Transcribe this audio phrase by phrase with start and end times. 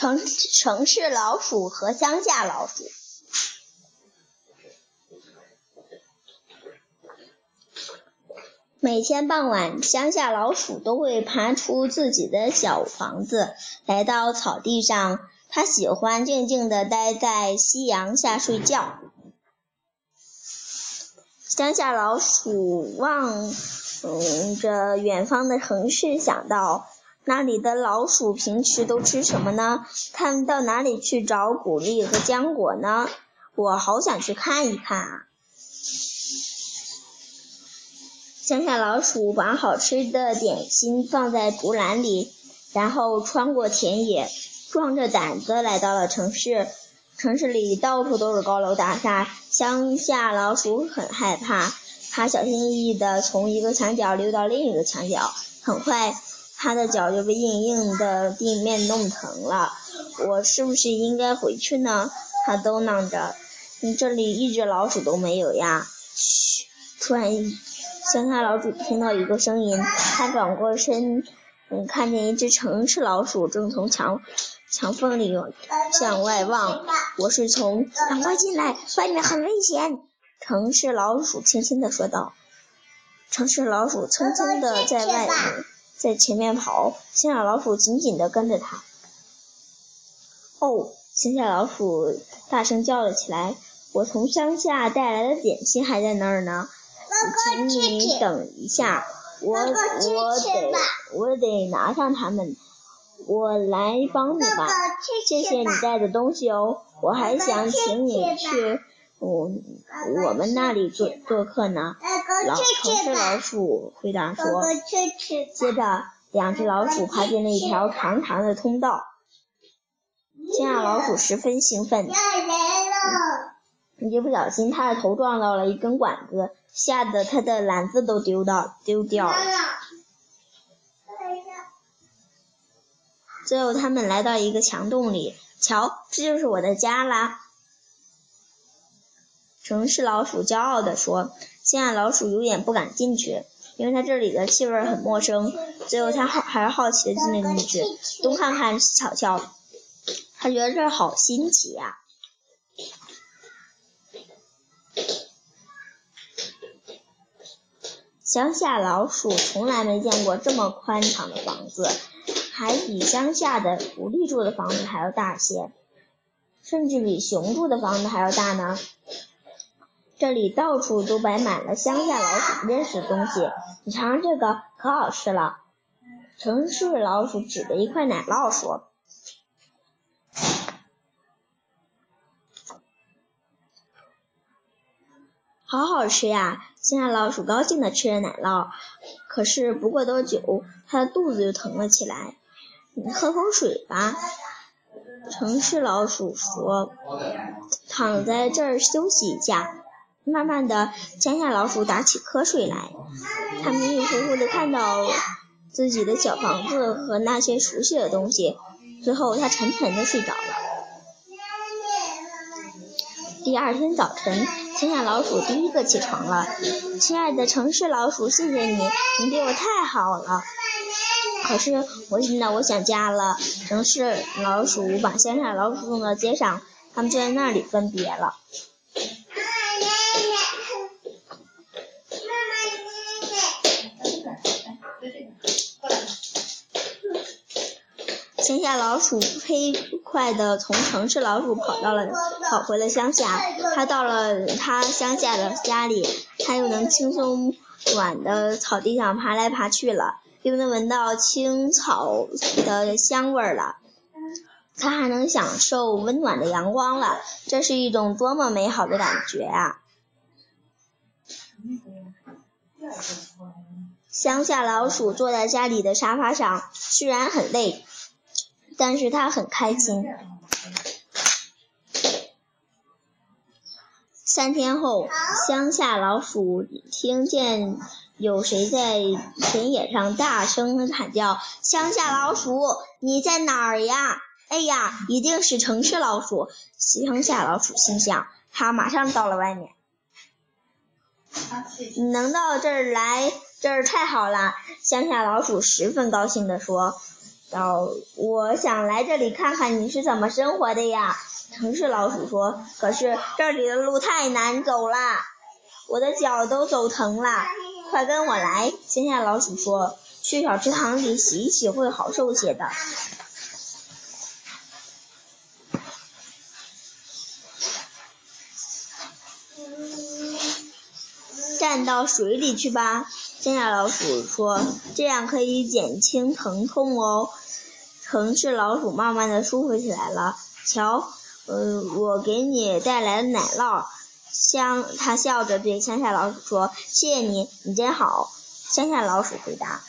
[0.00, 2.84] 城城市老鼠和乡下老鼠。
[8.80, 13.52] 每天傍晚，乡下老鼠都会爬出自己的小房子，
[13.84, 15.20] 来到草地上。
[15.50, 18.94] 它喜欢静静地待在夕阳下睡觉。
[21.46, 23.52] 乡下老鼠望
[24.62, 26.88] 着远方的城市，想到：
[27.30, 29.86] 那里的老鼠平时都吃什么呢？
[30.12, 33.08] 他们到哪里去找谷粒和浆果呢？
[33.54, 35.26] 我好想去看一看啊！
[38.42, 42.32] 乡下老鼠把好吃的点心放在竹篮里，
[42.72, 44.28] 然后穿过田野，
[44.72, 46.66] 壮着胆子来到了城市。
[47.16, 51.72] 城市里到处都是高楼大厦，乡下老鼠很害怕，
[52.10, 56.20] 它小心翼翼地从一个墙角溜到另一个墙角，很快，
[56.62, 59.72] 他的脚就被硬硬的地面弄疼了。
[60.28, 62.10] 我是不是应该回去呢？
[62.44, 63.34] 他嘟囔着。
[63.80, 65.86] 你这里一只老鼠都没有呀！
[66.14, 66.66] 嘘，
[67.00, 67.32] 突然。
[68.12, 71.22] 乡下老鼠听到一个声音，他转过身，
[71.70, 74.20] 嗯，看见一只城市老鼠正从墙
[74.70, 75.32] 墙缝里
[75.92, 76.84] 向外望。
[77.18, 79.98] 我是从，赶快进来，外面很危险。
[80.40, 82.32] 城市老鼠轻轻地说道。
[83.30, 85.64] 城市老鼠匆匆地在外面，
[86.00, 88.82] 在前面跑，乡下老鼠紧紧地跟着他。
[90.58, 93.54] 哦，乡下老鼠大声叫了起来
[93.92, 96.66] ：“我从乡下带来的点心还在那儿呢。”
[97.68, 99.06] 请你等一下，
[99.42, 100.72] 我我得
[101.12, 102.56] 我得拿上它们，
[103.26, 104.66] 我来帮你吧。
[105.28, 108.80] 谢谢你带的东西哦，我还想请你去
[109.20, 109.50] 我
[110.24, 111.94] 我们那里做做客呢。
[112.48, 114.44] 老城市老鼠回答说。
[115.54, 119.04] 接着，两只老鼠爬进了一条长长的通道。
[120.58, 122.08] 乡下老鼠十分兴奋。
[123.98, 129.36] 一不小心，它的头撞到了一根管子，吓得它的篮子都丢到丢掉了。
[133.46, 137.40] 最后，他们来到一个墙洞里，瞧，这就是我的家啦！
[139.62, 141.32] 城市老鼠骄傲地说。
[141.62, 143.44] 乡下老鼠有点不敢进去，
[143.76, 145.52] 因为它这里的气味很陌生。
[145.86, 147.84] 最后，它好还是好奇的进了进去，
[148.22, 149.40] 东看看西瞧瞧，
[150.36, 151.98] 他觉得这好新奇呀。
[158.24, 161.88] 乡下老鼠从来没见过这么宽敞的房子，
[162.52, 165.70] 还比乡下的狐狸住的房子还要大些，
[166.62, 168.76] 甚至比熊住的房子还要大呢。
[170.20, 173.50] 这里到处都摆满了乡下老鼠认识的东西，
[173.84, 175.56] 你尝尝这个，可好吃了。
[176.36, 178.90] 城市老鼠指着一块奶酪说。
[185.64, 186.66] 好好吃呀！
[186.82, 188.68] 乡下老鼠高兴地吃着奶酪，
[189.26, 192.36] 可是不过多久，它的肚子就疼了起来。
[192.92, 194.14] 你喝口水吧，
[195.30, 196.92] 城市老鼠说。
[197.88, 199.79] 躺在这儿休息一下。
[200.30, 202.76] 慢慢的，乡下老鼠打起瞌睡来。
[203.62, 205.06] 它迷迷糊糊地看到
[205.72, 208.56] 自己的小房子和那些熟悉的东西，
[209.04, 210.54] 最后它沉沉地睡着了。
[213.44, 214.46] 第二天早晨。
[214.76, 216.46] 乡下老鼠第一个起床了，
[216.98, 218.78] 亲爱的城市老鼠，谢谢你，
[219.22, 220.42] 你对我太好了。
[221.44, 223.36] 可是我现在我想家了。
[223.68, 226.62] 城市老鼠把乡下老鼠送到街上，
[226.94, 228.36] 他们就在那里分别了。
[238.50, 239.72] 乡下老鼠飞
[240.02, 242.08] 快地从城市老鼠跑到了，
[242.50, 243.40] 跑回了乡下。
[243.76, 246.04] 它到了它乡下的家里，
[246.40, 247.54] 它又能轻松
[247.94, 252.26] 软的草地上爬来爬去了，又能闻到青草
[252.66, 253.76] 的香味了。
[254.76, 257.20] 它还能享受温暖的阳光了。
[257.46, 259.78] 这是一种多么美好的感觉啊！
[264.10, 267.84] 乡下老鼠坐在家里的沙发上，虽然很累。
[268.80, 270.06] 但是他很开心。
[274.24, 275.06] 三天后，
[275.46, 277.76] 乡下老鼠听见
[278.16, 278.98] 有谁在
[279.36, 282.58] 田野上大声喊叫：“乡下老鼠，
[283.00, 284.16] 你在哪儿呀？”
[284.48, 286.48] 哎呀，一定是城市老鼠。
[286.78, 289.68] 乡下老鼠心想，他马上到了外面。
[291.96, 293.30] 你能到这儿来，
[293.60, 294.54] 这儿太好了。
[294.82, 296.98] 乡下老鼠十分高兴地说。
[297.50, 301.16] 老，我想来这里看看你是怎么生活的呀。
[301.52, 305.26] 城市老鼠说：“可是这里的路太难走啦，
[305.88, 307.44] 我的脚都走疼了。”
[307.90, 312.70] 快跟我来，乡下老鼠说：“去小池塘里洗一洗会好受些的。”
[321.58, 324.60] 站到水里去吧，乡下老鼠说
[324.94, 327.30] ：“这样可以减轻疼痛哦。”
[328.04, 330.36] 城市老鼠慢慢的舒服起来了。
[330.66, 331.08] 瞧。
[331.46, 333.84] 呃，我给你带来了奶酪，
[334.30, 338.30] 乡他笑着对乡下老鼠说：“谢谢你，你真好。”
[338.70, 339.82] 乡下老鼠回答。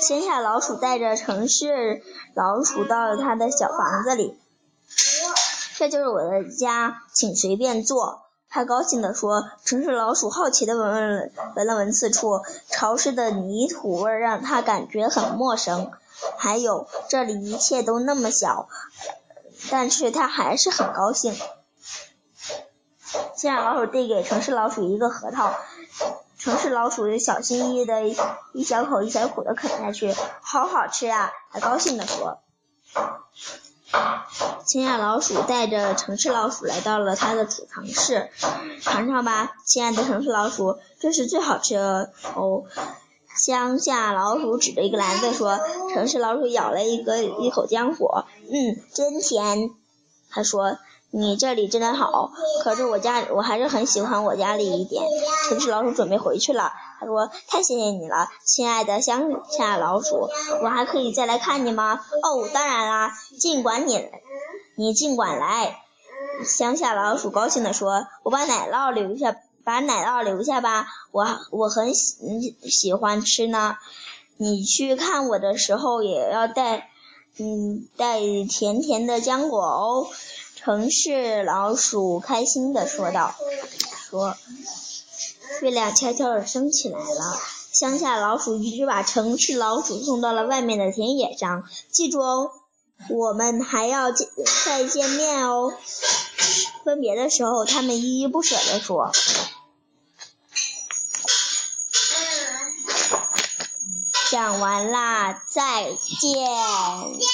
[0.00, 2.02] 乡下老鼠带着城市
[2.34, 4.38] 老鼠到了他的小房子里，
[5.78, 8.22] 这就是我的家，请随便坐。
[8.48, 15.92] 他高兴地说：“城市老鼠好奇地闻闻闻了闻四处，潮湿的泥土味让他感觉很陌生。
[16.36, 18.68] 还有，这里一切都那么小，
[19.70, 21.32] 但是他还是很高兴。”
[23.36, 25.54] 先让老鼠递给城市老鼠一个核桃，
[26.40, 28.02] 城市老鼠小心翼翼的
[28.52, 31.30] 一小口一小口的啃下去，好好吃啊！
[31.52, 32.40] 他高兴地说。
[34.64, 38.30] 亲爱老鼠带着城市老鼠来到了它的储藏室，
[38.80, 42.64] 尝尝吧，亲爱的城市老鼠，这是最好吃的哦。
[43.36, 45.60] 乡下老鼠指着一个篮子说
[45.94, 49.70] ：“城市老鼠咬了一个一口浆果，嗯，真甜。”
[50.30, 50.78] 他说。
[51.10, 52.32] 你这里真的好，
[52.62, 55.02] 可是我家我还是很喜欢我家里一点。
[55.48, 56.70] 城市老鼠准备回去了，
[57.00, 60.28] 他说：“太谢谢你了，亲爱的乡下老鼠，
[60.62, 64.06] 我还可以再来看你吗？”哦，当然啦，尽管你，
[64.76, 65.80] 你尽管来。
[66.44, 69.34] 乡下老鼠高兴地说：“我把奶酪留下，
[69.64, 73.76] 把奶酪留下吧，我我很喜喜欢吃呢。
[74.36, 76.90] 你去看我的时候也要带，
[77.38, 80.06] 嗯，带甜甜的浆果哦。”
[80.60, 83.32] 城市老鼠开心的说道
[84.10, 84.36] ：“说，
[85.62, 87.40] 月亮悄悄的升起来了。
[87.70, 91.62] 乡下老鼠一直把城市老鼠送到了外面的田野上。
[91.92, 92.50] 记住哦，
[93.08, 94.28] 我们还要见
[94.66, 95.72] 再见面哦。
[96.84, 99.12] 分别的时候，他们依依不舍地说：
[104.32, 107.28] 讲完啦，再见。”